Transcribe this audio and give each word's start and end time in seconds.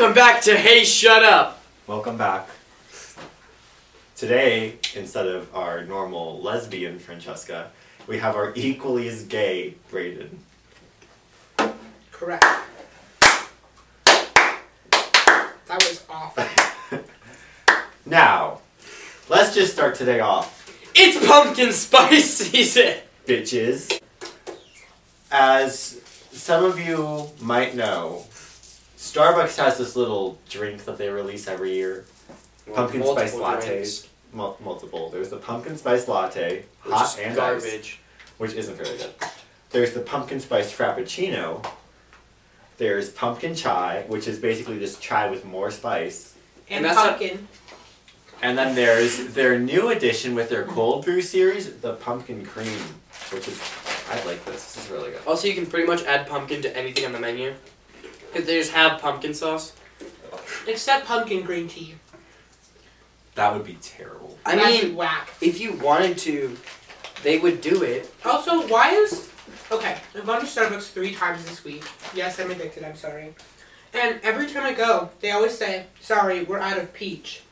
Welcome 0.00 0.14
back 0.14 0.40
to 0.44 0.56
Hey 0.56 0.82
Shut 0.84 1.22
Up. 1.22 1.62
Welcome 1.86 2.16
back. 2.16 2.48
Today, 4.16 4.76
instead 4.96 5.26
of 5.26 5.54
our 5.54 5.84
normal 5.84 6.40
lesbian 6.40 6.98
Francesca, 6.98 7.70
we 8.06 8.16
have 8.16 8.34
our 8.34 8.54
equally 8.56 9.08
as 9.08 9.24
gay 9.24 9.74
Braden. 9.90 10.40
Correct. 12.12 12.42
That 14.06 14.16
was 15.68 16.02
awful. 16.08 16.44
Now, 18.06 18.60
let's 19.28 19.54
just 19.54 19.74
start 19.74 19.96
today 19.96 20.20
off, 20.20 20.74
It's 20.94 21.26
pumpkin 21.26 21.72
spice 21.72 22.36
season. 22.36 22.94
bitches. 23.26 24.00
As 25.30 26.00
some 26.32 26.64
of 26.64 26.80
you 26.80 27.28
might 27.42 27.76
know, 27.76 28.24
Starbucks 29.00 29.56
has 29.56 29.78
this 29.78 29.96
little 29.96 30.38
drink 30.50 30.84
that 30.84 30.98
they 30.98 31.08
release 31.08 31.48
every 31.48 31.72
year. 31.72 32.04
Pumpkin 32.74 33.02
spice 33.02 33.34
Multiple 33.34 33.40
latte. 33.40 33.86
Mul- 34.34 34.58
multiple. 34.62 35.08
There's 35.08 35.30
the 35.30 35.38
pumpkin 35.38 35.78
spice 35.78 36.06
latte, 36.06 36.66
which 36.82 36.94
hot 36.94 37.06
is 37.06 37.18
and 37.18 37.30
ice. 37.30 37.36
garbage. 37.36 37.98
which 38.36 38.52
isn't 38.52 38.76
very 38.76 38.98
good. 38.98 39.10
There's 39.70 39.94
the 39.94 40.00
pumpkin 40.00 40.38
spice 40.38 40.70
frappuccino. 40.70 41.66
There's 42.76 43.08
pumpkin 43.08 43.54
chai, 43.54 44.04
which 44.06 44.28
is 44.28 44.38
basically 44.38 44.78
just 44.78 45.00
chai 45.00 45.30
with 45.30 45.46
more 45.46 45.70
spice. 45.70 46.34
And, 46.68 46.84
And 46.84 46.94
that's 46.94 47.00
pumpkin. 47.08 47.48
And 48.42 48.56
then 48.58 48.74
there's 48.74 49.28
their 49.28 49.58
new 49.58 49.88
addition 49.90 50.34
with 50.34 50.50
their 50.50 50.64
cold 50.64 51.06
brew 51.06 51.22
series, 51.22 51.72
the 51.80 51.94
pumpkin 51.94 52.44
cream, 52.44 52.78
which 53.32 53.48
is 53.48 53.58
I 54.10 54.22
like 54.26 54.44
this. 54.44 54.74
This 54.74 54.84
is 54.84 54.90
really 54.90 55.12
good. 55.12 55.20
Also, 55.26 55.48
you 55.48 55.54
can 55.54 55.64
pretty 55.64 55.86
much 55.86 56.02
add 56.04 56.26
pumpkin 56.26 56.60
to 56.62 56.76
anything 56.76 57.06
on 57.06 57.12
the 57.12 57.18
menu. 57.18 57.54
Because 58.32 58.46
they 58.46 58.58
just 58.58 58.72
have 58.72 59.00
pumpkin 59.00 59.34
sauce. 59.34 59.72
Except 60.66 61.06
pumpkin 61.06 61.42
green 61.42 61.68
tea. 61.68 61.94
That 63.34 63.52
would 63.54 63.64
be 63.64 63.74
terrible. 63.80 64.38
I 64.44 64.56
That'd 64.56 64.84
mean, 64.88 64.96
whack. 64.96 65.30
if 65.40 65.60
you 65.60 65.72
wanted 65.74 66.18
to, 66.18 66.56
they 67.22 67.38
would 67.38 67.60
do 67.60 67.82
it. 67.82 68.12
Also, 68.24 68.66
why 68.68 68.90
is 68.92 69.28
okay? 69.70 69.98
I've 70.14 70.26
gone 70.26 70.40
to 70.40 70.46
Starbucks 70.46 70.90
three 70.90 71.14
times 71.14 71.44
this 71.44 71.64
week. 71.64 71.84
Yes, 72.14 72.38
I'm 72.40 72.50
addicted. 72.50 72.84
I'm 72.84 72.96
sorry. 72.96 73.34
And 73.94 74.20
every 74.22 74.46
time 74.48 74.64
I 74.64 74.72
go, 74.72 75.10
they 75.20 75.30
always 75.30 75.56
say, 75.56 75.86
"Sorry, 76.00 76.42
we're 76.44 76.58
out 76.58 76.78
of 76.78 76.92
peach." 76.92 77.42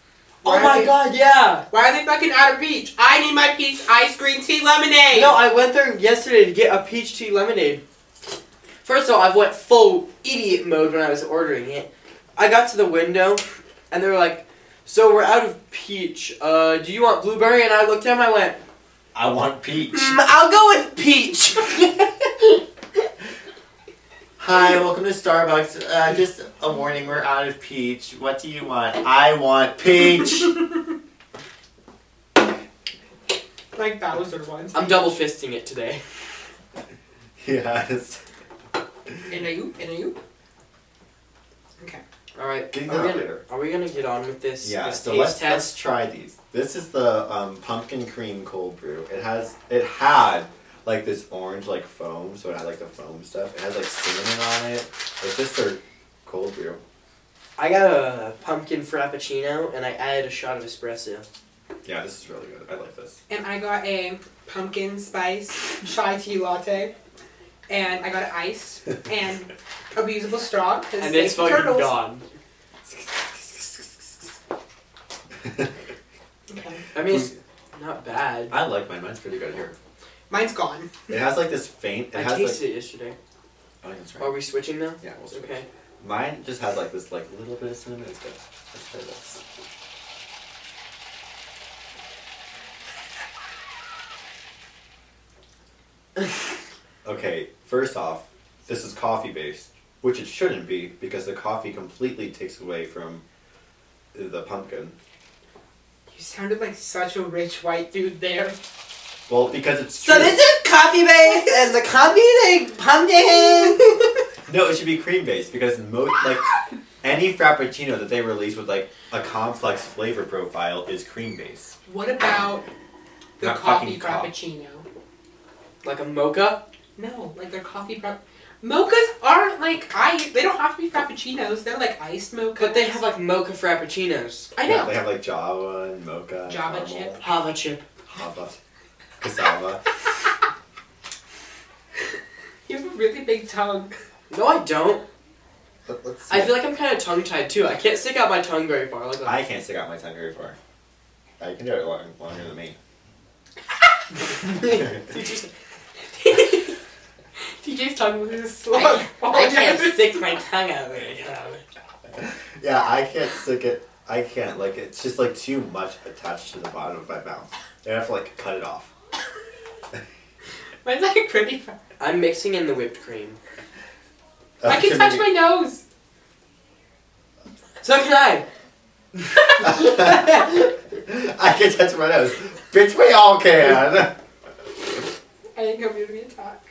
Oh 0.47 0.51
Why 0.53 0.59
are 0.59 0.63
my 0.63 0.79
they- 0.81 0.85
god, 0.87 1.15
yeah! 1.15 1.65
Why 1.71 1.91
are 1.91 1.93
they 1.93 2.05
fucking 2.05 2.31
out 2.35 2.55
of 2.55 2.61
peach? 2.61 2.95
I 2.99 3.21
need 3.21 3.35
my 3.35 3.55
peach 3.57 3.81
ice 3.89 4.17
green 4.17 4.41
tea 4.41 4.65
lemonade. 4.65 5.21
No, 5.21 5.35
I 5.35 5.53
went 5.55 5.73
there 5.75 5.97
yesterday 5.99 6.45
to 6.45 6.53
get 6.53 6.75
a 6.75 6.83
peach 6.85 7.17
tea 7.17 7.31
lemonade. 7.31 7.83
First 8.89 9.11
of 9.11 9.17
all, 9.17 9.21
I 9.21 9.37
went 9.37 9.53
full 9.55 10.09
idiot 10.25 10.67
mode 10.67 10.95
when 10.95 11.03
I 11.03 11.11
was 11.11 11.23
ordering 11.23 11.69
it. 11.69 11.95
I 12.39 12.49
got 12.49 12.71
to 12.71 12.79
the 12.79 12.87
window, 12.87 13.37
and 13.93 14.03
they 14.03 14.09
were 14.09 14.17
like, 14.17 14.47
"So 14.87 15.15
we're 15.15 15.25
out 15.25 15.45
of 15.45 15.71
peach. 15.71 16.39
Uh, 16.41 16.79
do 16.79 16.91
you 16.91 17.03
want 17.03 17.21
blueberry?" 17.21 17.63
And 17.65 17.71
I 17.71 17.85
looked 17.85 18.07
at 18.07 18.17
them. 18.17 18.27
I 18.27 18.33
went, 18.33 18.57
I 19.15 19.31
want 19.31 19.61
peach. 19.61 19.93
mm, 19.93 20.17
"I'll 20.19 20.51
go 20.51 20.69
with 20.69 20.97
peach." 20.97 21.55
Hi, 24.39 24.77
welcome 24.77 25.05
to 25.05 25.11
Starbucks. 25.11 25.85
Uh, 25.87 26.15
just 26.15 26.47
a 26.63 26.73
warning, 26.73 27.07
we're 27.07 27.23
out 27.23 27.47
of 27.47 27.61
peach. 27.61 28.13
What 28.13 28.41
do 28.41 28.49
you 28.51 28.65
want? 28.65 28.97
I 28.97 29.35
want 29.35 29.77
peach. 29.77 30.43
like 33.77 34.01
Bowser 34.01 34.43
ones. 34.45 34.75
I'm 34.75 34.89
double 34.89 35.11
fisting 35.11 35.53
it 35.53 35.67
today. 35.67 36.01
yes. 37.47 38.25
In 39.33 39.45
a 39.45 39.57
oop, 39.59 39.81
in 39.81 39.91
a 39.91 40.01
oop. 40.01 40.25
Okay. 41.85 42.01
All 42.41 42.47
right, 42.47 42.71
Getting 42.71 42.91
are 42.91 43.03
we, 43.03 43.09
that 43.09 43.17
gonna, 43.17 43.39
are 43.51 43.59
we 43.59 43.73
gonna 43.73 43.89
get 43.89 44.05
on 44.05 44.25
with 44.27 44.41
this? 44.41 44.71
Yeah, 44.71 44.87
this 44.87 45.01
so 45.01 45.15
let's, 45.15 45.41
test? 45.41 45.43
let's 45.43 45.77
try 45.77 46.07
these. 46.07 46.39
This 46.53 46.77
is 46.77 46.89
the 46.91 47.33
um, 47.33 47.57
pumpkin 47.57 48.07
cream 48.07 48.45
cold 48.45 48.79
brew. 48.79 49.05
It 49.13 49.25
has 49.25 49.57
it 49.71 49.85
had 49.85 50.45
like 50.87 51.05
this 51.05 51.27
orange 51.31 51.67
like 51.67 51.85
foam, 51.85 52.37
so 52.37 52.51
it 52.51 52.57
had 52.57 52.67
like 52.67 52.79
the 52.79 52.87
foam 52.87 53.25
stuff. 53.25 53.55
It 53.57 53.61
has 53.61 53.75
like 53.77 53.85
cinnamon 53.85 54.47
on 54.47 54.71
it. 54.73 54.89
It's 55.25 55.37
just 55.37 55.57
their 55.57 55.79
cold 56.27 56.55
brew. 56.55 56.77
I 57.59 57.71
got 57.71 57.91
a 57.91 58.33
pumpkin 58.43 58.83
frappuccino, 58.83 59.75
and 59.75 59.85
I 59.85 59.93
added 59.93 60.27
a 60.27 60.31
shot 60.31 60.57
of 60.57 60.65
espresso. 60.65 61.27
Yeah, 61.87 62.05
this 62.05 62.23
is 62.23 62.31
really 62.31 62.47
good. 62.47 62.67
I 62.71 62.77
like 62.77 62.95
this. 62.95 63.21
And 63.31 63.45
I 63.45 63.59
got 63.59 63.85
a 63.85 64.19
pumpkin 64.47 64.99
spice 65.01 65.83
chai 65.93 66.19
tea 66.19 66.39
latte. 66.39 66.95
And 67.71 68.05
I 68.05 68.09
got 68.11 68.23
an 68.23 68.31
ice 68.33 68.87
and 68.87 69.45
a 69.97 70.03
reusable 70.03 70.39
straw 70.39 70.81
because 70.81 71.03
And 71.05 71.15
it's 71.15 71.35
fucking 71.35 71.57
turtles. 71.57 71.81
gone. 71.81 72.21
Okay. 76.51 76.75
I 76.97 77.03
mean, 77.03 77.17
it's 77.17 77.35
not 77.81 78.07
bad. 78.07 78.49
I 78.51 78.65
like 78.67 78.89
mine. 78.89 79.03
Mine's 79.03 79.21
pretty 79.21 79.39
good 79.39 79.53
here. 79.55 79.77
Mine's 80.31 80.55
gone. 80.55 80.89
It 81.07 81.19
has 81.19 81.37
like 81.37 81.51
this 81.51 81.67
faint. 81.67 82.09
It 82.09 82.17
I 82.17 82.23
has 82.23 82.39
tasted 82.39 82.65
like. 82.65 82.71
it 82.71 82.75
yesterday. 82.77 83.15
Oh, 83.85 83.91
that's 83.93 84.17
Are 84.17 84.33
we 84.33 84.41
switching 84.41 84.79
now? 84.79 84.95
Yeah, 85.05 85.13
we'll 85.19 85.29
switch. 85.29 85.45
Okay. 85.45 85.65
Mine 86.07 86.43
just 86.45 86.63
has 86.63 86.77
like 86.79 86.91
this 86.91 87.13
like 87.13 87.29
little 87.39 87.57
bit 87.57 87.71
of 87.71 87.77
cinnamon. 87.77 88.07
It's 88.09 88.19
good. 88.19 88.33
Let's 88.33 88.91
try 88.91 89.01
this. 89.01 89.45
Okay, 97.07 97.49
first 97.69 97.97
off, 97.97 98.29
this 98.67 98.85
is 98.85 98.95
coffee 98.95 99.31
based, 99.33 99.71
which 100.01 100.19
it 100.21 100.27
shouldn't 100.27 100.67
be 100.67 100.87
because 100.87 101.27
the 101.27 101.33
coffee 101.35 101.73
completely 101.73 102.31
takes 102.31 102.61
away 102.61 102.85
from 102.87 103.21
the 104.15 104.43
pumpkin. 104.43 104.91
You 106.17 106.23
sounded 106.23 106.61
like 106.61 106.75
such 106.75 107.17
a 107.17 107.23
rich 107.23 107.63
white 107.63 107.93
dude 107.93 108.21
there. 108.21 108.53
Well, 109.31 109.49
because 109.49 109.79
it's 109.81 109.95
So 109.95 110.15
true. 110.15 110.25
this 110.25 110.39
is 110.41 110.63
coffee 110.73 111.05
based, 111.05 111.49
and 111.55 111.75
the 111.75 111.83
coffee 111.83 112.21
like 112.47 112.77
pumpkin. 112.79 113.79
no, 114.55 114.69
it 114.71 114.77
should 114.77 114.87
be 114.87 114.97
cream 114.99 115.25
based 115.27 115.53
because 115.53 115.79
most 115.79 116.13
like 116.25 116.39
any 117.05 117.35
frappuccino 117.35 117.99
that 117.99 118.09
they 118.09 118.23
release 118.23 118.57
with 118.57 118.69
like 118.69 118.91
a 119.13 119.21
complex 119.21 119.83
flavor 119.85 120.25
profile 120.25 120.85
is 120.87 121.05
cream 121.07 121.37
based. 121.37 121.77
What 121.93 122.09
about 122.09 122.65
the 123.41 123.47
Not 123.49 123.59
coffee 123.59 123.99
fucking 123.99 124.01
co- 124.01 124.09
frappuccino? 124.09 124.67
like 125.85 126.01
a 126.01 126.05
mocha. 126.05 126.65
No, 126.99 127.33
like 127.37 127.51
their 127.53 127.61
coffee 127.63 128.01
frap. 128.01 128.19
Mochas 128.63 129.07
aren't 129.23 129.61
like 129.61 129.89
ice. 129.95 130.33
They 130.33 130.43
don't 130.43 130.59
have 130.59 130.75
to 130.77 130.83
be 130.83 130.91
frappuccinos. 130.91 131.63
They're 131.63 131.77
like 131.79 132.01
iced 132.03 132.35
mochas. 132.35 132.59
But 132.59 132.75
they 132.75 132.89
have 132.89 133.01
like 133.03 133.19
mocha 133.21 133.53
frappuccinos. 133.53 134.53
I 134.59 134.69
Yeah, 134.69 134.77
know. 134.79 134.87
they 134.87 134.95
have 134.95 135.07
like 135.07 135.23
Java 135.23 135.93
and 135.93 136.05
mocha. 136.05 136.49
Java 136.51 136.79
caramel, 136.85 136.87
chip. 137.13 137.21
Hava 137.23 137.53
chip. 137.55 137.83
Java, 138.19 138.49
cassava. 139.21 139.81
You 142.69 142.77
have 142.77 142.85
a 142.87 142.97
really 142.99 143.25
big 143.25 143.49
tongue. 143.49 143.91
No, 144.37 144.47
I 144.47 144.63
don't. 144.63 145.09
Let- 145.89 146.05
Let's 146.05 146.31
I 146.31 146.43
feel 146.43 146.55
like 146.55 146.67
I'm 146.67 146.77
kind 146.77 146.95
of 146.95 147.03
tongue 147.03 147.23
tied 147.25 147.49
too. 147.49 147.67
I 147.67 147.77
can't 147.77 147.97
stick 147.97 148.19
out 148.19 148.29
my 148.29 148.43
tongue 148.43 148.69
very 148.69 148.89
far. 148.89 149.07
Like 149.07 149.19
that. 149.21 149.27
I 149.29 149.43
can't 149.43 149.63
stick 149.65 149.77
out 149.77 149.89
my 149.89 149.97
tongue 149.97 150.13
very 150.15 150.35
far. 150.35 150.55
I 151.41 151.55
can 151.55 151.65
do 151.65 151.73
it 151.73 151.87
long, 151.87 152.03
longer 152.21 152.45
than 152.45 152.57
me. 152.57 152.75
You 157.69 157.77
just- 157.77 157.91
TJ's 157.91 157.99
tongue 157.99 158.21
was 158.21 158.31
just 158.31 158.59
slow. 158.61 158.79
I, 158.79 159.07
I 159.23 159.49
can't 159.49 159.95
stick 159.95 160.21
my 160.21 160.35
tongue 160.37 160.71
out 160.71 160.89
very 160.89 161.17
far. 161.17 161.47
yeah, 162.63 162.83
I 162.83 163.05
can't 163.05 163.31
stick 163.31 163.65
it. 163.65 163.89
I 164.09 164.23
can't 164.23 164.59
like 164.59 164.79
it's 164.79 165.03
just 165.03 165.19
like 165.19 165.37
too 165.37 165.61
much 165.73 165.97
attached 166.07 166.55
to 166.55 166.61
the 166.61 166.71
bottom 166.71 166.97
of 166.97 167.09
my 167.09 167.23
mouth. 167.25 167.53
I 167.87 167.91
have 167.91 168.07
to 168.07 168.13
like 168.13 168.37
cut 168.39 168.57
it 168.57 168.65
off. 168.65 168.91
Mine's 170.87 171.03
like 171.03 171.29
pretty. 171.29 171.59
Far. 171.59 171.79
I'm 172.01 172.21
mixing 172.21 172.55
in 172.55 172.67
the 172.67 172.75
whipped 172.75 173.01
cream. 173.03 173.37
Uh, 174.65 174.69
I 174.69 174.81
can 174.81 174.97
touch 174.97 175.19
my 175.19 175.29
nose. 175.29 175.85
So 177.83 177.99
can 178.03 178.13
I. 178.15 178.47
I 181.39 181.55
can 181.59 181.73
touch 181.73 181.97
my 181.99 182.09
nose. 182.09 182.33
Bitch, 182.73 182.97
we 182.99 183.13
all 183.13 183.39
can. 183.39 184.17
I 185.57 185.65
didn't 185.65 185.83
come 185.83 185.95
here 185.97 186.07
to 186.07 186.13
be 186.13 186.21
attacked. 186.21 186.68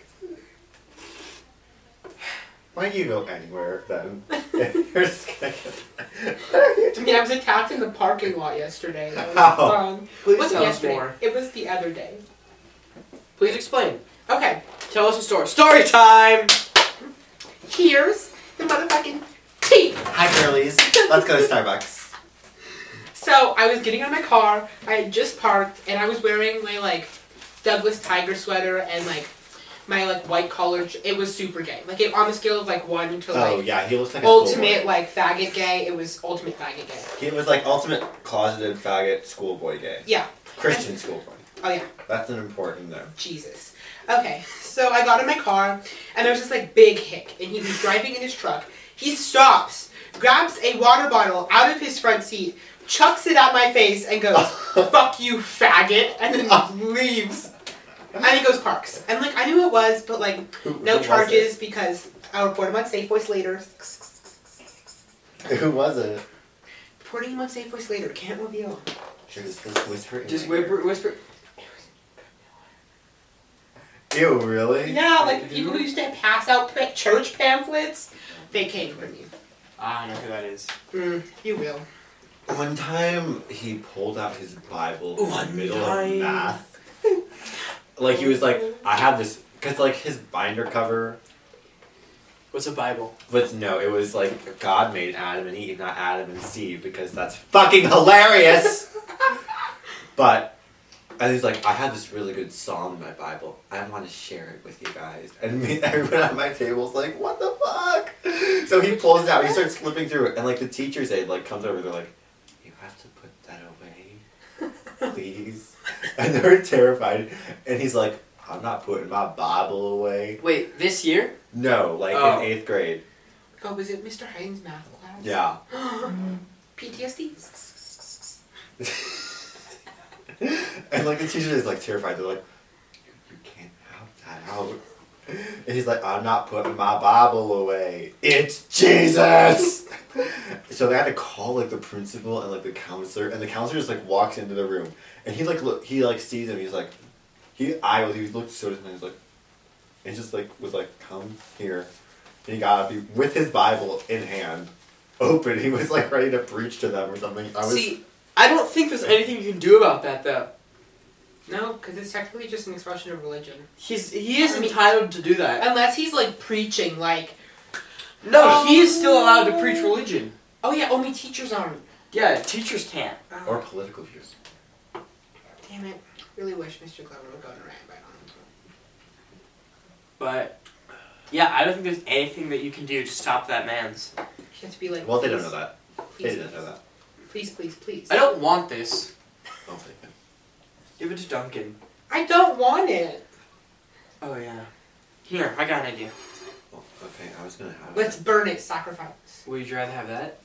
Why 2.77 2.89
don't 2.89 2.95
you 2.95 3.06
go 3.06 3.24
anywhere 3.24 3.81
then? 3.88 4.21
You're 4.53 5.06
just 5.06 5.25
gonna 5.41 5.51
get... 5.51 6.95
I 6.95 7.01
mean, 7.01 7.15
I 7.15 7.21
was 7.21 7.31
attacked 7.31 7.71
in 7.71 7.79
the 7.79 7.89
parking 7.89 8.38
lot 8.38 8.56
yesterday. 8.56 9.09
That 9.15 9.29
was 9.29 9.35
How? 9.35 9.56
fun. 9.56 10.03
It 10.03 10.09
Please 10.24 10.38
wasn't 10.38 10.51
tell 10.51 10.69
us 10.69 10.75
yesterday. 10.75 10.94
more. 10.94 11.15
It 11.19 11.33
was 11.33 11.50
the 11.53 11.69
other 11.69 11.91
day. 11.91 12.13
Please 13.38 13.56
explain. 13.56 14.00
Okay, 14.29 14.62
Tell 14.91 15.07
us 15.07 15.18
a 15.18 15.24
story. 15.24 15.47
Story 15.47 15.85
time. 15.85 16.45
here's 17.68 18.31
the 18.59 18.65
motherfucking 18.65 19.24
tea. 19.62 19.94
Hi, 19.95 20.45
girlies. 20.45 20.77
Let's 21.09 21.27
go 21.27 21.35
to 21.39 21.47
Starbucks. 21.47 21.95
So 23.15 23.56
I 23.57 23.68
was 23.68 23.81
getting 23.81 24.03
out 24.03 24.09
of 24.09 24.15
my 24.15 24.21
car. 24.21 24.69
I 24.88 24.94
had 24.94 25.12
just 25.12 25.38
parked, 25.38 25.81
and 25.89 26.00
I 26.00 26.07
was 26.07 26.24
wearing 26.24 26.63
my 26.63 26.77
like 26.77 27.09
Douglas 27.63 28.01
Tiger 28.01 28.35
sweater 28.35 28.77
and 28.77 29.06
like 29.06 29.27
my 29.88 30.06
like 30.06 30.28
white 30.28 30.50
collar. 30.50 30.88
It 31.04 31.18
was 31.18 31.34
super 31.34 31.62
gay. 31.62 31.81
Like 31.88 32.01
it, 32.01 32.13
on 32.13 32.28
the 32.28 32.34
scale 32.34 32.62
of 32.62 32.68
like 32.68 32.88
one 32.88 33.19
to 33.22 33.34
like. 33.34 33.51
Oh 33.51 33.56
like 33.57 33.66
yeah, 33.66 33.88
he 33.88 33.98
looks 33.98 34.13
like 34.13 34.24
ultimate 34.24 34.86
like 34.86 35.13
faggot 35.13 35.54
gay. 35.54 35.86
It 35.88 35.95
was 35.95 36.19
ultimate 36.24 36.57
faggot 36.60 36.88
gay. 36.88 37.25
He 37.25 37.36
was 37.36 37.48
like 37.48 37.66
ultimate 37.66 38.01
closeted 38.24 38.78
faggot 38.78 39.25
schoolboy 39.25 39.80
gay. 39.80 40.01
Yeah. 40.06 40.28
Christian 40.57 40.98
schoolboy. 40.98 41.34
Oh 41.63 41.69
yeah. 41.72 41.84
That's 42.07 42.30
an 42.30 42.39
important 42.39 42.89
though. 42.89 43.06
Jesus. 43.16 43.74
Okay, 44.10 44.44
so 44.62 44.89
I 44.89 45.04
got 45.04 45.19
in 45.19 45.28
my 45.28 45.38
car, 45.38 45.81
and 46.16 46.25
there's 46.25 46.39
this 46.39 46.50
like 46.50 46.74
big 46.74 46.98
hick, 46.98 47.36
and 47.42 47.51
he 47.51 47.60
was 47.60 47.78
driving 47.81 48.16
in 48.16 48.22
his 48.22 48.34
truck. 48.34 48.63
He 48.95 49.16
stops, 49.16 49.92
grabs 50.13 50.57
a 50.63 50.80
water 50.80 51.10
bottle 51.10 51.48
out 51.51 51.75
of 51.75 51.81
his 51.81 52.00
front 52.00 52.24
seat, 52.24 52.57
chucks 52.88 53.28
it 53.28 53.36
at 53.36 53.51
my 53.51 53.74
face, 53.74 54.06
and 54.06 54.22
goes, 54.22 54.48
"Fuck 54.92 55.19
you, 55.19 55.39
faggot," 55.39 56.16
and 56.22 56.34
then 56.34 56.94
leaves. 56.94 57.51
And 58.17 58.39
he 58.39 58.45
goes 58.45 58.59
parks, 58.59 59.03
and 59.07 59.19
like 59.21 59.35
I 59.37 59.45
knew 59.45 59.65
it 59.67 59.71
was, 59.71 60.03
but 60.03 60.19
like 60.19 60.53
Who- 60.63 60.79
no 60.83 60.97
who 60.97 61.03
charges 61.03 61.57
because 61.57 62.09
I'll 62.33 62.49
report 62.49 62.69
him 62.69 62.75
on 62.75 62.85
Safe 62.85 63.07
Voice 63.09 63.29
later. 63.29 63.61
Who 65.57 65.71
was 65.71 65.97
it? 65.97 66.19
Reporting 66.99 67.31
him 67.31 67.41
on 67.41 67.49
Safe 67.49 67.69
Voice 67.71 67.89
later. 67.89 68.09
Can't 68.09 68.41
reveal. 68.41 68.81
Just, 69.29 69.63
just 69.63 69.87
whisper. 69.89 70.23
Just 70.25 70.47
whisper, 70.47 70.83
whisper. 70.83 71.15
Ew, 74.15 74.39
really? 74.39 74.91
Yeah, 74.91 75.19
like 75.25 75.43
the 75.47 75.55
people 75.55 75.73
who 75.73 75.79
used 75.79 75.97
to 75.97 76.09
pass 76.11 76.47
out 76.47 76.73
pa- 76.73 76.91
church 76.95 77.37
pamphlets, 77.37 78.13
they 78.51 78.65
came 78.65 78.95
from 78.95 79.13
you. 79.13 79.25
Ah, 79.79 80.03
I 80.03 80.07
don't 80.07 80.15
know 80.15 80.21
who 80.21 80.27
that 80.29 80.43
is. 80.45 80.67
Mm, 80.93 81.23
you 81.43 81.55
will. 81.57 81.79
One 82.55 82.75
time 82.75 83.43
he 83.49 83.77
pulled 83.79 84.17
out 84.17 84.35
his 84.37 84.53
Bible 84.53 85.17
in 85.19 85.29
the 85.29 85.53
middle 85.53 85.85
time. 85.85 86.13
of 86.13 86.17
math. 86.19 86.76
Like 87.99 88.17
he 88.17 88.27
was 88.27 88.41
like, 88.41 88.61
I 88.85 88.97
have 88.97 89.17
this, 89.17 89.41
cause 89.61 89.79
like 89.79 89.95
his 89.95 90.17
binder 90.17 90.65
cover 90.65 91.17
was 92.51 92.67
a 92.67 92.71
Bible? 92.71 93.15
But 93.31 93.53
no, 93.53 93.79
it 93.79 93.91
was 93.91 94.15
like 94.15 94.59
God 94.59 94.94
made 94.94 95.15
Adam 95.15 95.47
and 95.47 95.57
Eve, 95.57 95.79
not 95.79 95.97
Adam 95.97 96.31
and 96.31 96.41
Steve, 96.41 96.83
because 96.83 97.11
that's 97.11 97.35
fucking 97.35 97.83
hilarious. 97.83 98.95
but 100.15 100.57
and 101.19 101.33
he's 101.33 101.44
like, 101.44 101.65
I 101.65 101.73
have 101.73 101.94
this 101.94 102.13
really 102.13 102.33
good 102.33 102.51
psalm 102.51 102.95
in 102.95 103.01
my 103.01 103.11
Bible. 103.11 103.59
I 103.71 103.88
want 103.89 104.05
to 104.05 104.11
share 104.11 104.50
it 104.50 104.63
with 104.63 104.81
you 104.81 104.93
guys. 104.93 105.31
And 105.41 105.61
me, 105.61 105.81
everyone 105.83 106.21
at 106.21 106.35
my 106.35 106.50
table's 106.53 106.93
like, 106.93 107.19
what 107.19 107.39
the 107.39 107.57
fuck? 107.63 108.67
So 108.67 108.81
he 108.81 108.95
pulls 108.95 109.23
it 109.23 109.29
out. 109.29 109.45
He 109.45 109.51
starts 109.51 109.77
flipping 109.77 110.09
through 110.09 110.27
it, 110.27 110.38
and 110.38 110.45
like 110.45 110.59
the 110.59 110.67
teacher's 110.67 111.11
aide 111.11 111.27
like 111.27 111.45
comes 111.45 111.65
over. 111.65 111.81
They're 111.81 111.91
like, 111.91 112.09
you 112.63 112.71
have 112.81 113.00
to 113.01 113.07
put 113.09 113.43
that 113.43 113.61
away, 114.61 115.13
please. 115.13 115.66
And 116.19 116.33
they're 116.33 116.61
terrified. 116.63 117.29
And 117.65 117.79
he's 117.81 117.93
like, 117.93 118.17
I'm 118.49 118.61
not 118.63 118.83
putting 118.83 119.09
my 119.09 119.27
Bible 119.27 119.99
away. 119.99 120.39
Wait, 120.41 120.79
this 120.79 121.05
year? 121.05 121.35
No, 121.53 121.95
like 121.99 122.15
Oh. 122.15 122.39
in 122.39 122.45
eighth 122.45 122.65
grade. 122.65 123.03
Oh, 123.63 123.73
was 123.73 123.89
it 123.89 124.03
Mr. 124.03 124.25
Haynes' 124.25 124.63
math 124.63 124.87
class? 124.99 125.23
Yeah. 125.23 125.57
PTSD. 126.77 127.31
and 130.91 131.05
like 131.05 131.19
the 131.19 131.27
teacher 131.27 131.49
is 131.49 131.65
like 131.65 131.81
terrified. 131.81 132.17
They're 132.17 132.25
like, 132.27 132.43
you, 132.93 132.99
you 133.31 133.37
can't 133.43 133.71
have 133.91 134.07
that 134.25 134.53
out. 134.53 134.73
And 135.27 135.75
he's 135.75 135.88
like, 135.88 136.03
I'm 136.03 136.24
not 136.24 136.47
putting 136.47 136.75
my 136.75 137.00
Bible 137.00 137.53
away. 137.53 138.13
It's 138.21 138.68
Jesus. 138.68 139.88
so 140.69 140.88
they 140.88 140.95
had 140.95 141.06
to 141.06 141.13
call 141.13 141.56
like 141.56 141.69
the 141.69 141.77
principal 141.77 142.41
and 142.41 142.51
like 142.51 142.63
the 142.63 142.71
counselor, 142.71 143.29
and 143.29 143.41
the 143.41 143.47
counselor 143.47 143.79
just 143.79 143.89
like 143.89 144.07
walks 144.07 144.38
into 144.38 144.53
the 144.53 144.65
room, 144.65 144.91
and 145.25 145.35
he 145.35 145.44
like 145.44 145.62
look, 145.62 145.83
he 145.83 146.06
like 146.06 146.19
sees 146.19 146.50
him. 146.50 146.57
He's 146.57 146.74
like, 146.74 146.89
he 147.53 147.79
I 147.81 148.06
was 148.06 148.15
he 148.15 148.27
looked 148.27 148.51
so 148.51 148.69
disappointed. 148.69 148.94
He's 148.94 149.03
like, 149.03 149.18
and 150.06 150.15
just 150.15 150.33
like 150.33 150.50
was 150.59 150.74
like, 150.74 150.88
come 151.00 151.38
here. 151.57 151.85
And 152.45 152.53
he 152.53 152.59
got 152.59 152.85
up 152.85 152.91
he, 152.91 153.00
with 153.13 153.33
his 153.33 153.50
Bible 153.50 154.01
in 154.07 154.24
hand, 154.24 154.69
open. 155.19 155.59
He 155.59 155.69
was 155.69 155.91
like 155.91 156.12
ready 156.12 156.31
to 156.31 156.39
preach 156.39 156.79
to 156.79 156.88
them 156.88 157.09
or 157.09 157.18
something. 157.18 157.50
I 157.56 157.65
was. 157.65 157.74
See, 157.74 158.03
I 158.35 158.47
don't 158.47 158.69
think 158.69 158.89
there's 158.89 159.03
anything 159.03 159.44
you 159.44 159.51
can 159.51 159.59
do 159.59 159.77
about 159.77 160.03
that 160.03 160.24
though. 160.24 160.50
No, 161.49 161.73
because 161.73 161.97
it's 161.97 162.11
technically 162.11 162.47
just 162.49 162.67
an 162.67 162.73
expression 162.73 163.11
of 163.13 163.21
religion. 163.21 163.55
He's 163.77 164.11
he 164.11 164.41
is 164.44 164.55
I 164.55 164.59
mean- 164.59 164.69
entitled 164.69 165.11
to 165.13 165.21
do 165.21 165.35
that. 165.35 165.65
Unless 165.65 165.95
he's 165.95 166.13
like 166.13 166.39
preaching, 166.39 166.99
like, 166.99 167.35
No, 168.23 168.65
he 168.65 168.79
is 168.79 168.94
um, 168.95 168.99
still 168.99 169.21
allowed 169.21 169.45
to 169.45 169.59
preach 169.61 169.77
religion. 169.77 170.33
oh 170.63 170.73
yeah, 170.73 170.89
only 170.91 171.13
teachers 171.13 171.53
aren't. 171.53 171.81
Yeah, 172.11 172.41
teachers 172.41 172.89
can't. 172.89 173.17
Oh, 173.31 173.45
or 173.47 173.57
political 173.59 174.03
views. 174.03 174.35
damn 175.69 175.85
it. 175.85 175.99
Really 176.35 176.53
wish 176.53 176.79
Mr. 176.79 177.03
Clever 177.05 177.23
would 177.31 177.41
go 177.41 177.50
on 177.50 177.55
a 177.55 177.59
rant 177.59 177.73
about 177.88 177.97
it. 177.97 178.03
But 180.19 180.59
yeah, 181.31 181.53
I 181.53 181.63
don't 181.63 181.73
think 181.73 181.83
there's 181.85 182.03
anything 182.07 182.50
that 182.50 182.63
you 182.63 182.71
can 182.71 182.85
do 182.85 183.03
to 183.03 183.11
stop 183.11 183.47
that 183.47 183.65
man's. 183.65 184.13
You 184.17 184.23
have 184.63 184.71
to 184.73 184.79
be 184.79 184.89
like, 184.89 185.07
Well, 185.07 185.19
they 185.21 185.29
don't 185.29 185.41
know 185.41 185.51
that. 185.51 185.77
They 185.97 186.03
Please, 186.23 186.35
didn't 186.35 186.53
know 186.53 186.65
that. 186.65 186.79
please, 187.29 187.50
please, 187.51 187.75
please. 187.75 188.07
I 188.11 188.15
don't 188.15 188.39
want 188.39 188.69
this. 188.69 189.13
I'll 189.69 189.77
take 189.77 189.88
it. 190.03 190.06
Give 190.99 191.11
it 191.11 191.17
to 191.19 191.27
Duncan. 191.29 191.75
I 192.11 192.25
don't 192.25 192.57
want 192.57 192.89
it. 192.89 193.25
Oh 194.21 194.35
yeah. 194.35 194.61
Here, 195.23 195.53
I 195.57 195.65
got 195.65 195.85
an 195.85 195.94
idea. 195.94 196.09
Well, 196.71 196.83
okay, 197.03 197.29
I 197.39 197.44
was 197.44 197.55
gonna 197.55 197.71
have. 197.71 197.95
Let's 197.95 198.15
burn 198.17 198.47
it, 198.47 198.61
sacrifice. 198.61 199.44
Would 199.45 199.67
you 199.67 199.75
rather 199.75 199.91
have 199.91 200.07
that? 200.07 200.39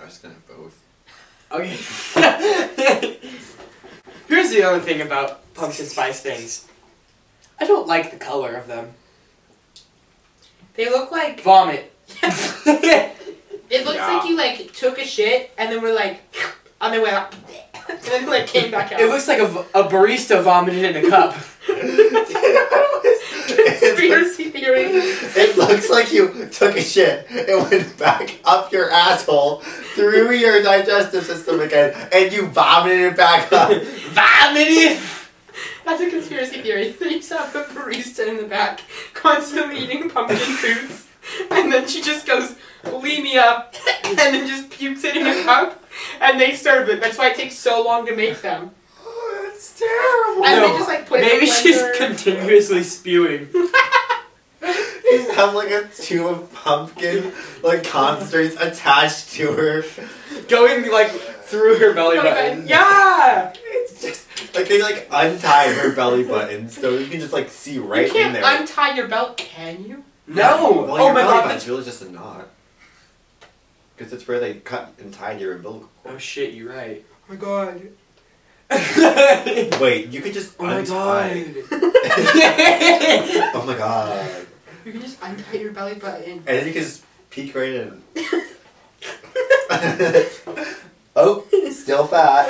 I 0.00 0.04
was 0.04 0.18
gonna 0.18 0.34
have 0.34 0.46
both. 0.48 0.78
Okay. 1.50 1.76
Here's 4.28 4.50
the 4.50 4.62
other 4.64 4.80
thing 4.80 5.00
about 5.00 5.52
pumpkin 5.54 5.86
spice 5.86 6.20
things. 6.20 6.66
I 7.58 7.66
don't 7.66 7.86
like 7.86 8.10
the 8.10 8.16
color 8.18 8.54
of 8.54 8.66
them. 8.66 8.92
They 10.74 10.90
look 10.90 11.10
like 11.10 11.40
Vomit. 11.40 11.92
it 12.22 13.84
looks 13.84 13.96
Yeah. 13.96 14.06
like 14.18 14.28
you 14.28 14.36
like 14.36 14.72
took 14.74 14.98
a 14.98 15.04
shit 15.04 15.50
and 15.56 15.72
then 15.72 15.80
we're 15.82 15.94
like 15.94 16.20
on 16.80 16.92
the 16.92 17.00
way 17.00 17.10
out, 17.10 17.34
and 17.90 18.00
then 18.00 18.26
like 18.26 18.46
came 18.46 18.70
back 18.70 18.92
out. 18.92 19.00
It 19.00 19.08
looks 19.08 19.28
like 19.28 19.38
a, 19.38 19.48
v- 19.48 19.64
a 19.74 19.84
barista 19.84 20.42
vomited 20.42 20.96
in 20.96 21.04
a 21.04 21.08
cup. 21.08 21.36
conspiracy 23.96 24.50
theory. 24.50 24.86
It 24.92 25.56
looks 25.56 25.90
like 25.90 26.12
you 26.12 26.46
took 26.46 26.76
a 26.76 26.82
shit. 26.82 27.26
It 27.30 27.70
went 27.70 27.98
back 27.98 28.38
up 28.44 28.72
your 28.72 28.90
asshole, 28.90 29.60
through 29.94 30.32
your 30.32 30.62
digestive 30.62 31.24
system 31.24 31.60
again, 31.60 32.08
and 32.12 32.32
you 32.32 32.46
vomited 32.48 33.12
it 33.12 33.16
back 33.16 33.52
up. 33.52 33.70
Vomited. 33.70 35.00
That's 35.84 36.02
a 36.02 36.10
conspiracy 36.10 36.62
theory. 36.62 36.94
They 37.06 37.14
used 37.14 37.28
to 37.28 37.38
have 37.38 37.54
a 37.54 37.64
barista 37.64 38.26
in 38.26 38.36
the 38.36 38.44
back, 38.44 38.80
constantly 39.14 39.78
eating 39.78 40.10
pumpkin 40.10 40.38
foods, 40.38 41.06
and 41.50 41.72
then 41.72 41.86
she 41.86 42.02
just 42.02 42.26
goes 42.26 42.56
bulimia, 42.82 43.66
and 44.04 44.18
then 44.18 44.46
just 44.46 44.70
pukes 44.70 45.04
it 45.04 45.16
in 45.16 45.26
a 45.26 45.42
cup, 45.44 45.82
and 46.20 46.40
they 46.40 46.54
serve 46.54 46.88
it. 46.88 47.00
That's 47.00 47.18
why 47.18 47.30
it 47.30 47.36
takes 47.36 47.54
so 47.56 47.82
long 47.82 48.06
to 48.06 48.14
make 48.16 48.40
them. 48.42 48.70
Oh, 49.04 49.42
that's 49.46 49.78
terrible. 49.78 50.44
And 50.46 50.60
No, 50.62 50.68
they 50.72 50.78
just 50.78 50.88
like 50.88 51.06
put 51.06 51.20
it 51.20 51.24
in 51.24 51.28
Maybe 51.38 51.46
she's 51.46 51.82
continuously 51.96 52.82
spewing. 52.82 53.48
You 55.08 55.30
have 55.34 55.54
like 55.54 55.70
a 55.70 55.86
tube 55.96 56.26
of 56.26 56.52
pumpkin, 56.52 57.32
like 57.62 57.84
concentrates 57.84 58.56
attached 58.60 59.30
to 59.34 59.52
her. 59.52 59.84
Going 60.48 60.90
like 60.90 61.10
through 61.10 61.78
her 61.78 61.94
belly 61.94 62.16
button. 62.16 62.66
Yeah. 62.66 63.52
It's 63.56 64.02
just 64.02 64.54
like 64.56 64.66
they 64.68 64.82
like 64.82 65.06
untie 65.12 65.72
her 65.72 65.94
belly 65.94 66.24
button 66.24 66.68
so 66.68 66.98
you 66.98 67.06
can 67.06 67.20
just 67.20 67.32
like 67.32 67.50
see 67.50 67.78
right 67.78 68.08
you 68.08 68.12
can't 68.12 68.34
in 68.34 68.42
there. 68.42 68.60
untie 68.60 68.94
your 68.96 69.06
belt, 69.06 69.36
can 69.36 69.84
you? 69.84 70.02
No. 70.26 70.82
Well, 70.88 70.90
oh 70.90 71.04
your 71.04 71.14
my 71.14 71.20
belly 71.22 71.34
god. 71.34 71.44
button's 71.44 71.68
really 71.68 71.84
just 71.84 72.02
a 72.02 72.10
knot. 72.10 72.48
Because 73.96 74.12
it's 74.12 74.28
where 74.28 74.38
they 74.38 74.54
cut 74.54 74.92
and 74.98 75.12
tied 75.12 75.40
your 75.40 75.54
umbilical 75.54 75.88
cord. 76.02 76.14
Oh 76.16 76.18
shit, 76.18 76.52
you're 76.54 76.72
right. 76.72 77.04
Oh 77.10 77.32
my 77.32 77.36
god. 77.36 77.88
oh 78.70 79.78
Wait, 79.80 80.08
you 80.08 80.20
could 80.20 80.34
just 80.34 80.54
oh 80.58 80.64
my 80.64 80.78
untie. 80.78 81.44
god. 81.44 81.80
oh 83.54 83.64
my 83.66 83.74
god. 83.76 84.46
You 84.84 84.92
can 84.92 85.00
just 85.00 85.18
untie 85.22 85.56
your 85.58 85.72
belly 85.72 85.94
button. 85.94 86.32
And 86.32 86.44
then 86.44 86.66
you 86.66 86.72
can 86.72 86.82
just 86.82 87.04
peek 87.30 87.54
right 87.54 87.72
in. 87.72 88.02
oh, 91.16 91.44
still 91.72 92.06
fat. 92.06 92.48